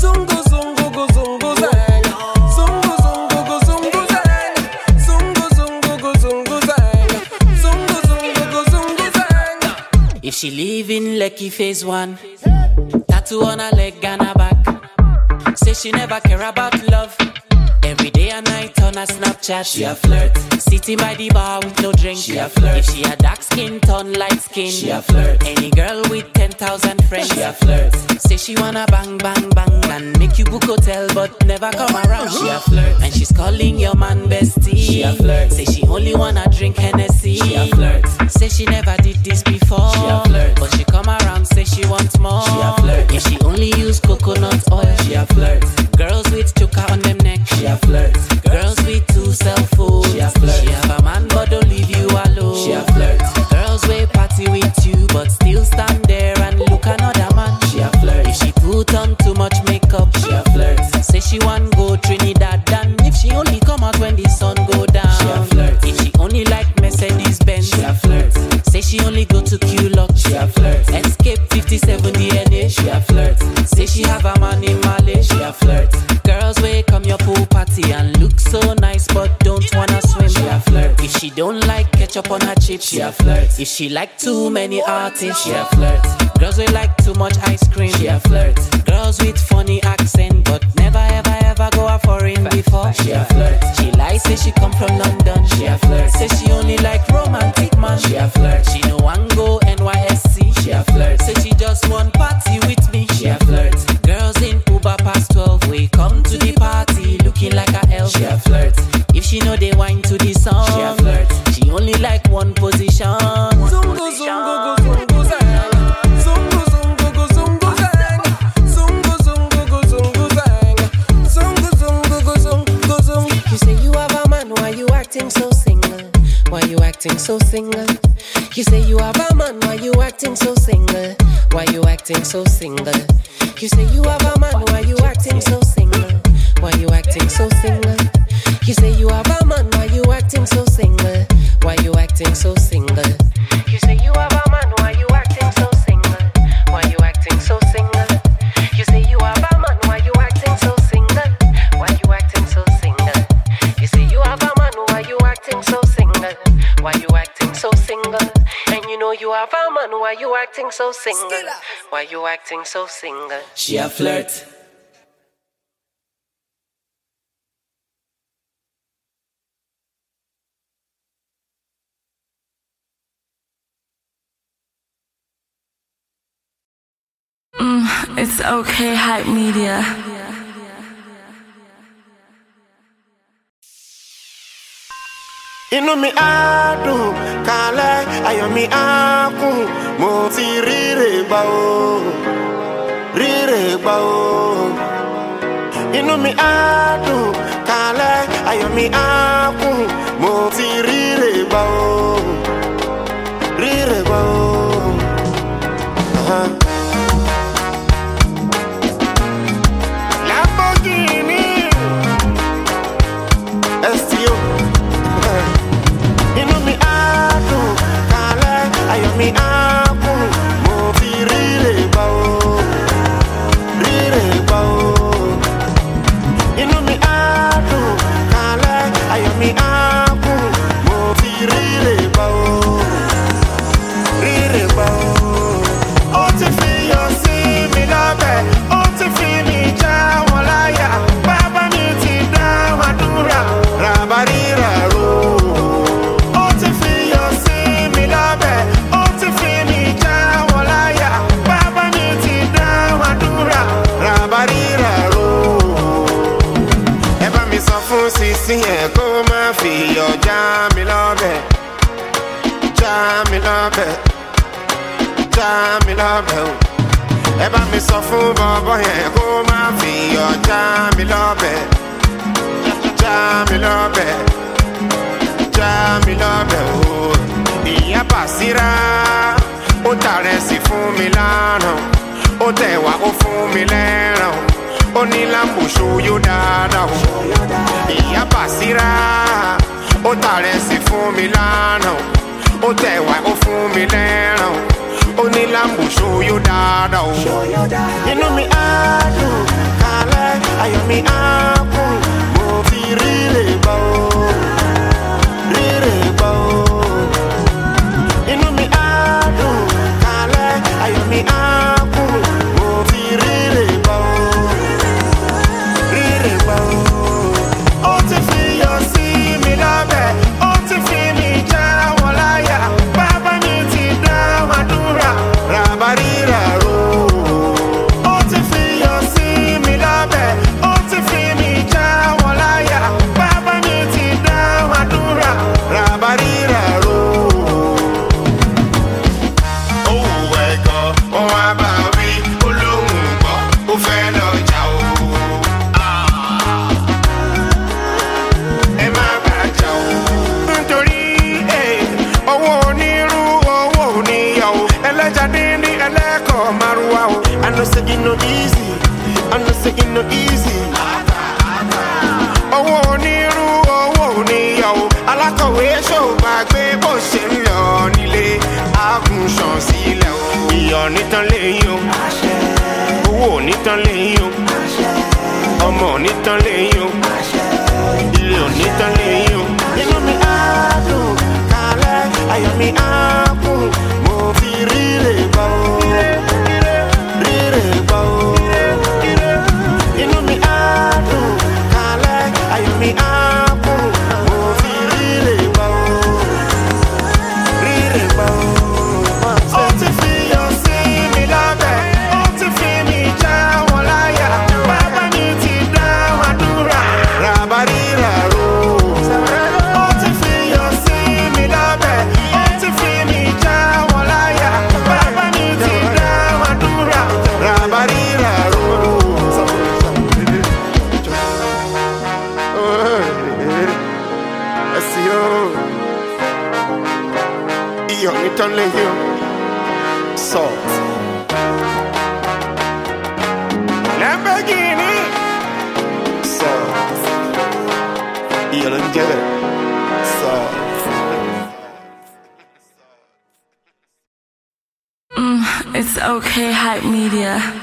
[0.00, 2.04] Zungu zungu gu zungu zang.
[2.56, 4.56] Zungu zungu gu zungu zang.
[5.06, 7.10] Zungu zungu gu zungu zang.
[7.62, 10.20] Zungu zungu gu zungu zang.
[10.22, 12.18] If she live in Lekki phase one,
[13.08, 15.56] tattoo on her leg and her back.
[15.56, 17.16] Say she never care about love.
[18.42, 20.36] Night on her Snapchat, she a flirt.
[20.60, 22.78] Sitting by the bar with no drink, she a flirt.
[22.78, 25.42] If she a dark skin, turn light skin, she a flirt.
[25.46, 27.94] Any girl with ten thousand friends, she a flirt.
[28.20, 32.30] Say she wanna bang bang bang and make you book hotel, but never come around,
[32.30, 33.02] she a flirt.
[33.02, 35.52] And she's calling your man bestie, she a flirt.
[35.52, 38.06] Say she only wanna drink Hennessy, she a flirt.
[38.30, 40.56] Say she never did this before, she a flirt.
[40.60, 43.12] But she come around, say she wants more, she a flirt.
[43.12, 45.64] If she only use coconut oil, she a flirt.
[45.96, 48.16] Girls with choker on them neck, she a flirt.
[48.44, 50.60] Girls with two cell phones, she a flirt.
[50.60, 53.20] She have a man but don't leave you alone, she a flirt.
[53.50, 57.88] Girls way party with you but still stand there and look another man, she a
[58.00, 58.26] flirt.
[58.26, 60.80] If she put on too much makeup, she a flirt.
[61.04, 64.86] Say she want go Trinidad and if she only come out when the sun go
[64.86, 65.84] down, she a flirt.
[65.84, 68.32] If she only like Mercedes Benz, she a flirt.
[68.66, 70.88] Say she only go to Quilox, she a flirt.
[70.90, 73.38] Escape 57 DNA, she a flirt.
[73.68, 75.90] Say she have a man in Malay, she a flirt.
[77.00, 81.00] Come your pool party and look so nice but don't wanna swim, she a flirt.
[81.02, 83.58] If she don't like ketchup on her chips, she a flirt.
[83.58, 86.04] If she like too many artists, she a flirt.
[86.38, 88.56] Girls way like too much ice cream, she a flirt.
[88.84, 93.58] Girls with funny accent but never ever ever go a foreign before, she a flirt.
[93.76, 96.10] She lies say she come from London, she a flirt.
[96.10, 98.68] Say she only like romantic man, she a flirt.
[98.68, 100.29] She no one go NYSC,
[162.50, 163.38] acting so single?
[163.54, 164.46] She a flirt.
[177.60, 179.84] Mm, it's okay, hype media.
[185.70, 187.14] inú mi á dùn
[187.46, 187.98] kálẹ̀
[188.28, 188.86] ayọ̀ mi á
[189.40, 189.58] kún
[190.00, 192.19] mo ti ríre gbà o
[193.20, 194.18] ríre gbà o
[195.98, 196.54] inú mi á
[197.06, 197.26] dùn
[197.68, 199.08] kálẹ̀ ayọ̀ mi á
[199.60, 199.78] kún
[200.22, 200.69] mo ti
[440.04, 440.50] salt.
[445.16, 447.59] Mm, it's okay, hype media.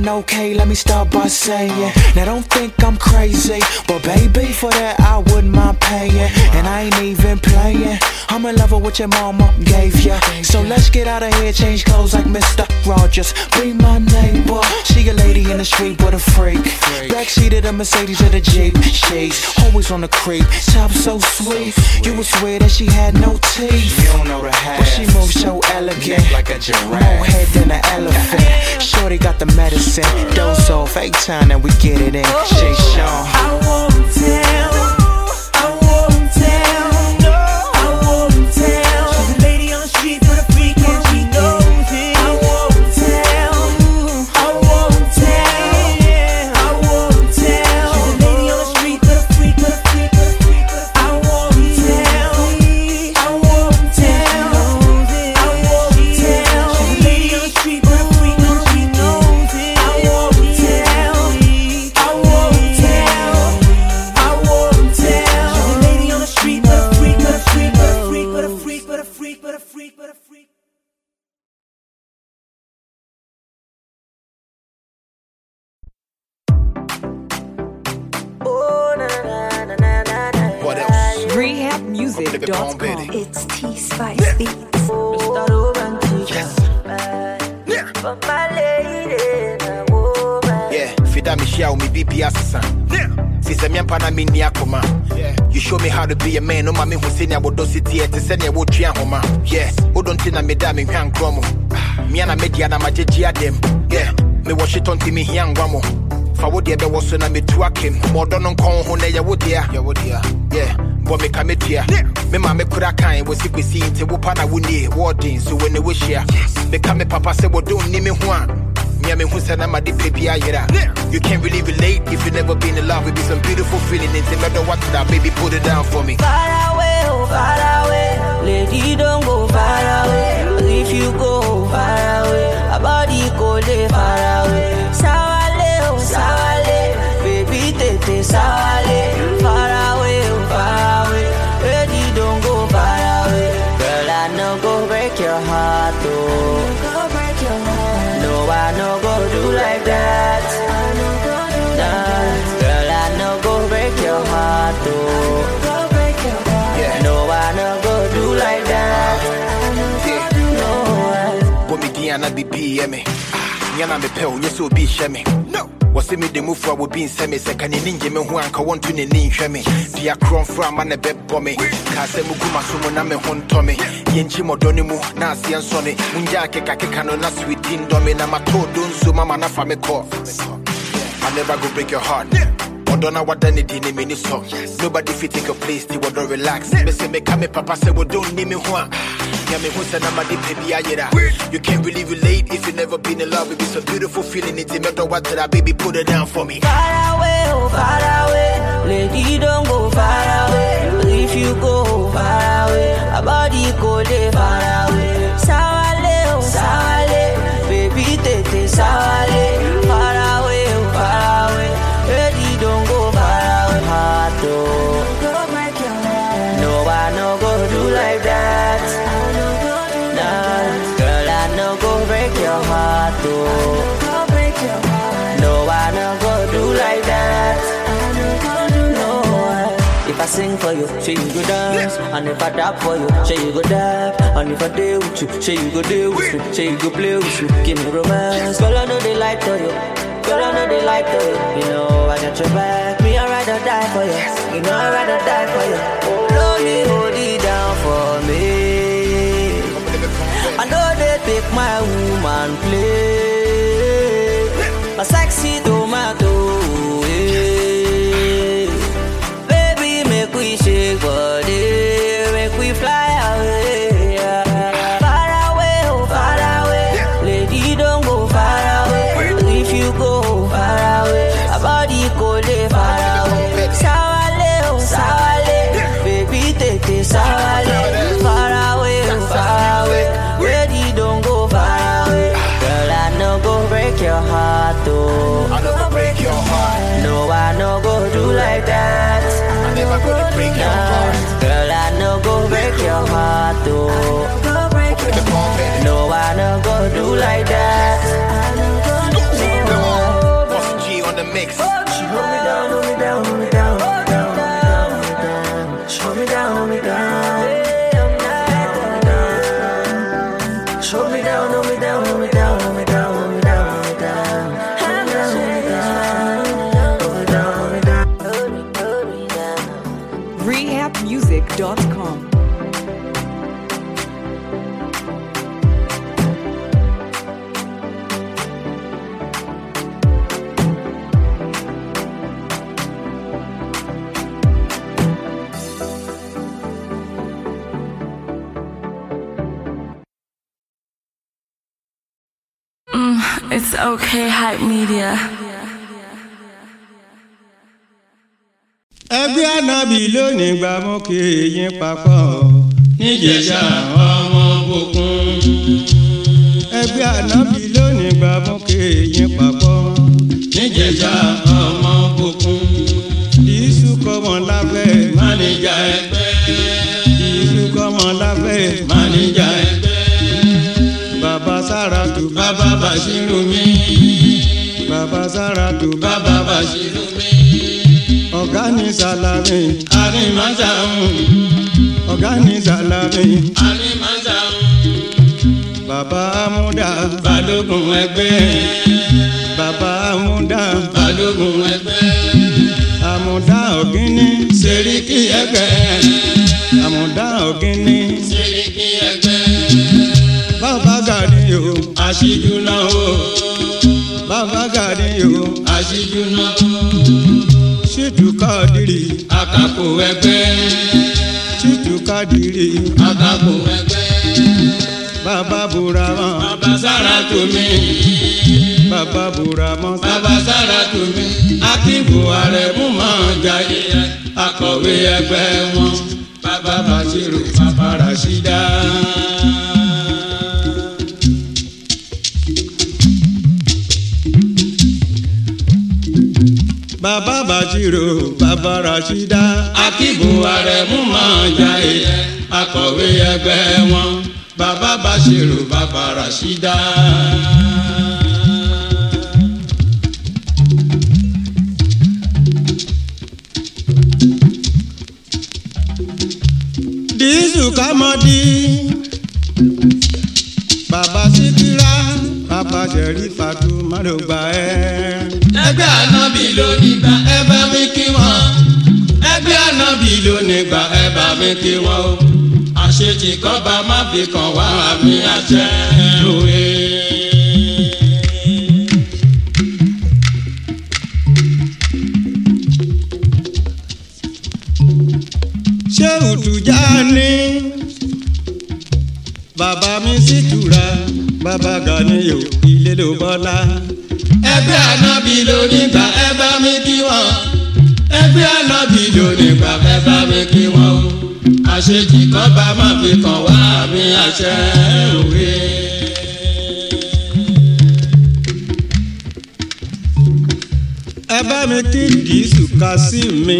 [0.00, 0.08] Doing?
[0.08, 1.92] Okay, let me start by saying.
[2.14, 5.03] Now don't think I'm crazy, but baby, for that
[8.74, 10.18] I'm in love with what your mama gave ya.
[10.42, 12.66] So let's get out of here, change clothes like Mr.
[12.86, 13.32] Rogers.
[13.60, 14.60] Be my neighbor.
[14.84, 16.58] She a lady in the street with a freak.
[17.08, 18.76] Backseat of the Mercedes or the Jeep.
[18.82, 20.44] She's always on the creep.
[20.66, 21.74] Top so sweet.
[22.04, 23.98] You would swear that she had no teeth.
[23.98, 24.80] You don't know the half.
[24.80, 26.32] But she moves so elegant.
[26.32, 26.90] Like a giraffe.
[26.90, 28.82] More head than an elephant.
[28.82, 30.04] Shorty got the medicine.
[30.34, 32.24] Dose off, eight time and we get it in.
[32.24, 33.06] Jay Sean.
[33.06, 35.13] I won't tell.
[90.70, 92.60] Yeah, fida me share me bibi asesa.
[93.40, 94.82] Si se miampa na minni akoma.
[95.52, 97.64] You show me how to be a man, no ma me hu senya wo do
[97.64, 99.22] city e te se ne wo twa homa.
[99.46, 101.42] Yeah, wo don't think na me da me hwan kromo.
[102.10, 103.54] Me na me dia na ma jeje adem.
[103.90, 104.12] Yeah,
[104.44, 105.80] me wo shit on me hia ngwamo.
[106.36, 107.94] Fa wo de be wo so na me tu akem.
[108.12, 109.66] Mo do no nkon ho na ye wo dia.
[109.72, 110.20] Ye wo dia.
[110.52, 110.76] Yeah.
[111.04, 111.84] Bɔ me ka me tua
[112.32, 115.40] me ma me kora kan wɔ si kwesi nti wo pa na wo nie wɔɔden
[115.40, 116.24] so wɔ ne wo hyia
[116.70, 118.46] meka me papa sɛ wɔdɔ nni me ho a
[119.04, 120.64] Mia me hu sɛ na made pɛ bi ayera
[121.12, 124.08] You can't really relate if you never been in love It be some beautiful feeling
[124.08, 126.16] Nti mɛdɔ what that baby put it down for me.
[126.16, 128.18] Far away, oh far away.
[128.46, 130.80] Lady, don't go far away.
[130.80, 134.72] If you go far away, a body go lay far away.
[134.92, 136.80] Sawale, oh sawale.
[137.24, 139.33] Baby, tete sawale.
[162.14, 163.04] Ana bibi yɛ me.
[163.76, 165.24] Nyɛ na mepɛ wo nyɛ sɛ obi hyɛ me.
[165.94, 168.90] Wɔse mede mufoɔ a wɔbi nsɛ me sɛ ka n'ani ngye me ho anka wɔnto
[168.94, 169.62] n'ani nhwɛ me.
[169.62, 171.56] Dua korɔmforo ama ne bɛbɔ me.
[171.56, 173.74] Kaa sɛ mugu maso mu na me ho ntɔ me.
[173.74, 178.14] Yɛnkyi mmɔdɔ no mu na aseɛ nsɔ ne mongya akekakeka no na swedi ndɔ me.
[178.14, 180.04] Na matɔɔ do nso mama na fa me kɔ.
[181.22, 182.28] I never go break your heart.
[182.30, 184.82] Ɔdɔ na wada ne di ne m'ani sɔ.
[184.82, 186.72] Nobody fit take your place ti wɔdɔ relax.
[186.72, 188.88] Mese meka me papa sɛ wɔdɔ nni me ho
[189.54, 191.06] a me hu sɛ na made pɛ bi ayera
[191.52, 194.56] You can't really relate if you never been in love It be some beautiful feeling
[194.56, 198.52] Nti mɛdɔ watera baby put it down for me Far away, oh far away.
[198.88, 200.33] Lady, don't go far away.
[230.90, 231.96] You, say you go dance.
[232.14, 234.20] And if I rap for you, say you go dap.
[234.36, 236.52] And if I deal with you, say you go deal with me.
[236.52, 237.48] Say you go play with you.
[237.64, 238.58] Give me romance.
[238.58, 239.72] Girl, I know they like to you.
[240.24, 241.36] Girl, I know they like to you.
[241.60, 243.00] You know, I got your back.
[243.02, 244.18] Me, I'd rather die for you.
[244.56, 245.78] You know, I'd rather die for you.
[246.36, 248.44] Hold me, hold it down for me.
[250.58, 254.48] I know they take my woman play.
[254.98, 256.63] A sexy tomato.
[349.90, 351.18] Lónìí gba mú kí
[351.56, 352.50] yín papọ̀
[352.98, 353.60] níjẹ̀ṣà
[354.08, 355.40] ọmọ bòkun.
[356.80, 358.78] ẹgbẹ́ ànábì lónìí gba mú kí
[359.14, 359.94] yín papọ̀
[360.56, 361.12] níjẹ̀ṣà
[361.60, 362.60] ọmọ bòkun.
[363.58, 366.30] ìṣù kọ́mọ lábẹ́ máníjà ẹgbẹ́.
[367.40, 370.02] ìṣù kọ́mọ lábẹ́ máníjà ẹgbẹ́.
[371.22, 373.64] bàbá Sàràtù bàbá Bàṣírù mi.
[374.90, 377.03] bàbá Sàràtù bàbá Bàṣírù
[378.54, 379.60] ọ̀gá ní sàlámì.
[380.02, 381.06] àrímàsàmù.
[382.12, 383.26] ọ̀gá ní sàlámì.
[383.68, 384.60] àrímàsàmù.
[385.88, 386.88] bàbá amúdà.
[387.24, 388.42] balógun ẹgbẹ́.
[389.58, 390.62] bàbá amúdà.
[390.96, 392.12] balógun ẹgbẹ́.
[393.12, 394.28] àmúdà ògínní.
[394.60, 395.70] sẹ́ríkì ẹgbẹ́.
[396.84, 397.98] àmúdà ògínní.
[398.30, 399.42] sẹ́ríkì ẹgbẹ́.
[400.62, 401.62] bàbá gàdí o.
[402.06, 403.06] àṣìjú náà o.
[404.30, 405.08] bàbá gàdí
[405.40, 405.42] o.
[405.76, 407.53] àṣìjú náà o
[408.04, 409.00] Chitu Kadiri
[409.40, 410.42] àkàpò ẹgbẹ́.
[411.60, 412.68] Chitu Kadiri
[413.08, 414.04] àkàpò ẹgbẹ́.
[415.24, 416.28] Bàbá Burama.
[416.44, 417.66] Bàbá Sàrà Tomi.
[418.92, 419.90] Bàbá Burama.
[420.04, 421.24] Bàbá Sàrà Tomi.
[421.72, 423.80] Akíbo Arẹ̀mú máa ń jayé
[424.46, 425.92] akọ̀wé ẹgbẹ́ wọn.
[426.44, 427.40] Bàbá Bàṣírò.
[427.58, 428.58] Bàbá Rashida.
[438.54, 439.42] bàbá Rashida.
[439.86, 441.94] akíbu arẹ̀mú máa ń jayé
[442.60, 444.10] akọ̀wé ẹgbẹ́ wọn
[444.58, 446.04] bàbá Bashiru bàbá
[457.18, 458.38] dísù kámọ́dí
[460.92, 461.92] bàbá síkírà
[462.50, 465.23] bàbá jẹ̀rí fàtúmọ́lògbà ẹ̀
[465.66, 468.42] ẹgbẹ́ ànábì ló nígbà ẹ bá mi kí wọ́n.
[469.32, 472.12] ẹgbẹ́ ànábì ló nígbà ẹ bá mi kí wọ́n o.
[472.84, 475.64] àṣetì kan bá má fi kàn wá àmì àṣẹ
[476.32, 476.62] òwe.
[485.96, 486.80] ṣé òtújà
[487.16, 487.30] ní
[489.58, 490.84] bàbá mi sì tura
[491.44, 492.38] bàbá Ganiyu
[492.72, 493.56] ilé ló bọ́lá.
[494.54, 497.28] Ẹgbẹ́ ànábì ló nígbà ẹ bá mi kí wọ́n.
[498.20, 501.10] ẹgbẹ́ ànábì ló nígbà ẹ bá mi kí wọ́n o.
[501.74, 504.52] àṣetì kan bá má fi kàn wá àmì àṣẹ
[505.20, 505.48] òwe.
[511.28, 513.58] ẹ bá mi kí dìísù ká sí mi.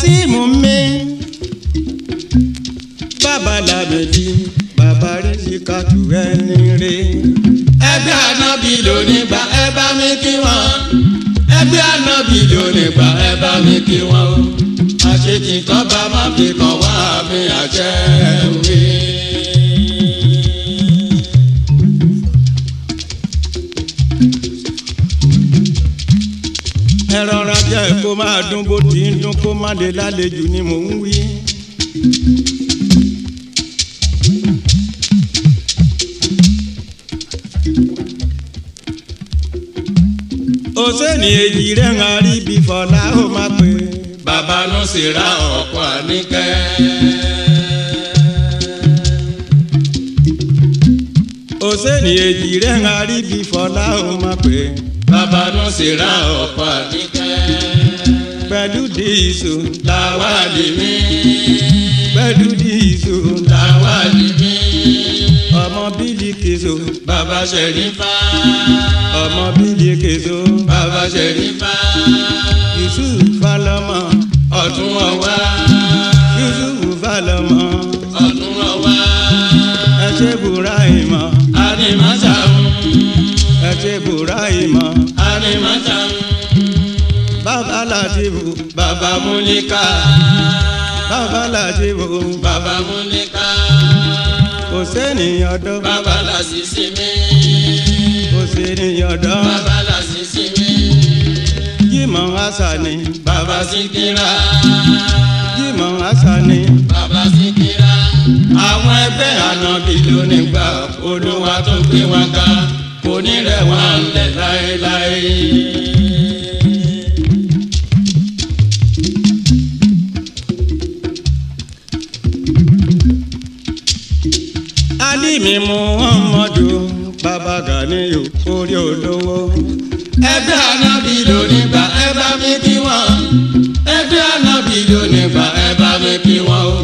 [0.00, 0.78] Kásímù mi
[3.24, 4.26] bàbá làbẹ̀dì
[4.78, 6.94] bàbá rìsì kàtú ẹni rè.
[7.92, 10.68] ẹgbẹ́ ànábì ló nígbà ẹ bá mi kí wọ́n.
[11.58, 14.38] ẹgbẹ́ ànábì ló nígbà ẹ bá mi kí wọ́n o.
[15.10, 16.94] àṣetì kan bá má fi kàn wá
[17.28, 17.88] mi àṣẹ
[18.48, 18.69] òwe.
[28.10, 31.14] Kó máa dún bó ti ń dún kó má lè lálejò ni mò ń wí.
[40.84, 43.70] òsèǹì èjì rẹ̀ ń rí bí fọlá ó máa pè.
[44.26, 45.28] bàbá ló sì ra
[45.60, 46.48] ọ̀pọ̀ àníkẹ́.
[51.68, 54.58] òsèǹì èjì rẹ̀ ń rí bí fọlá ó máa pè.
[55.12, 56.12] bàbá ló sì ra
[56.44, 57.09] ọ̀pọ̀ àníkẹ́.
[58.50, 59.52] Pẹ̀lú díìsù
[59.88, 60.92] làwa lè mí.
[62.14, 63.14] pẹ̀lú díìsù
[63.50, 64.54] làwa lè mí.
[65.62, 66.72] ọmọ bílí kìsò
[67.08, 68.10] bàbá ṣẹ̀rífà.
[69.22, 70.36] ọmọ bílí kìsò
[70.68, 71.72] bàbá ṣẹ̀rífà.
[72.80, 74.00] yusuf falọmọ
[74.62, 75.36] ọ̀tún ọ̀wá.
[89.00, 89.82] Bàbá múlíkà.
[91.10, 93.46] bàbá latifu bàbá múlíkà.
[94.92, 95.82] sẹ́niyàn dán.
[95.82, 96.16] bàbá
[96.50, 97.08] sí mi.
[98.32, 99.44] kò sẹ́niyàn dán.
[99.66, 99.96] bàbá
[100.32, 100.70] sí mi.
[101.92, 102.94] Jímọ̀ Hasani.
[103.26, 104.28] bàbá Síkírà.
[105.58, 106.60] Jímọ̀ Hasani.
[106.92, 107.92] bàbá Síkírà.
[108.68, 110.66] àwọn ẹgbẹ́ ànábì ló nígbà
[111.10, 112.46] olúwa tó gbé wọn ká
[113.04, 115.89] kò ní rẹ̀ wọ́n lẹ̀ láéláé.
[125.22, 126.90] Alimi muhammadu
[127.24, 128.22] baba ganiyu
[128.56, 129.36] orí olówó.
[130.34, 133.10] ẹgbẹ́ ànábì ló nígbà ẹ bá mi kí wọ́n.
[133.96, 136.78] ẹgbẹ́ ànábì ló nígbà ẹ bá mi kí wọ́n o.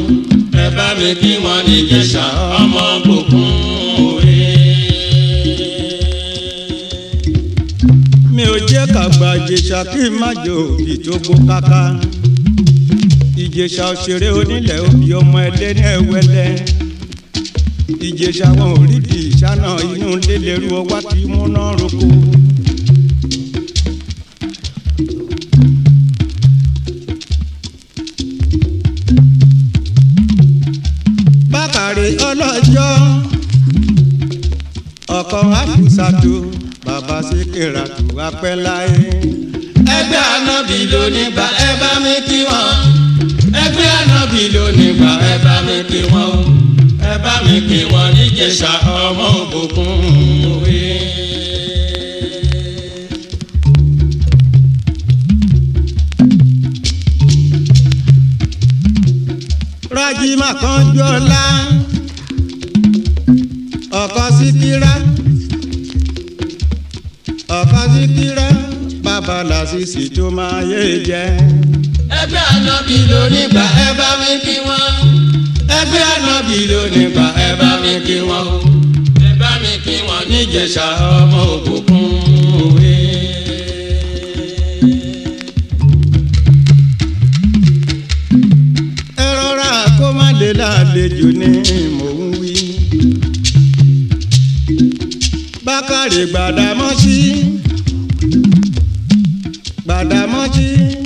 [0.64, 2.24] ẹ bá mi kí wọ́n ní Ìjẹ̀ṣà
[2.60, 3.52] ọmọ bòkun
[8.34, 11.80] mi ò jẹ́ kàgbà ìjẹ̀ṣà kí n má jò òbí tó gbó káká.
[13.44, 16.85] ìjẹ̀ṣà òṣèré onílẹ̀ òbí ọmọ ẹlẹ́ni ẹ̀wẹ́lẹ́.
[18.08, 22.06] Ìjẹ̀ṣà wọn ò rí di ìṣáná inú lélẹ́rú ọwá tí múná roko.
[31.52, 32.90] bákàrẹ̀ ọlọ́jọ́
[35.18, 36.34] ọkọ̀ àfúsàtò
[36.86, 39.04] bàbá síkìrà tù apẹ́ láyé.
[39.96, 42.70] ẹgbẹ́ ànábì ló nígbà ẹ bá mi kí wọ́n.
[43.62, 46.34] ẹgbẹ́ ànábì ló nígbà ẹ bá mi kí wọ́n.
[47.10, 48.72] Ẹ bá mi kí wọ́n ní Ìjẹ̀ṣà
[49.04, 49.90] ọmọ òbòkun
[50.52, 50.80] òwe.
[59.96, 61.44] rájìmá kan jọlá
[64.02, 64.92] ọkọ síkírá
[67.60, 68.46] ọkọ síkírá
[69.04, 71.24] bàbá làṣìṣì tó máa yé jẹ.
[72.20, 75.15] ẹgbẹ́ ànábì ló nígbà ẹ bá mi kí wọ́n.
[75.78, 78.46] Ẹgbẹ́ ànábì ló nígbà ẹ bá mi kí wọ́n
[79.28, 80.86] ẹ bá mi kí wọ́n ní Ìjẹ̀ṣà
[81.18, 82.04] ọmọ òbòkun
[82.64, 82.92] òwe.
[89.16, 91.48] ẹ rọra kó má lè lálejò ní
[91.98, 92.54] mò ń wí.
[95.66, 96.22] bákàrè.
[96.24, 96.75] Si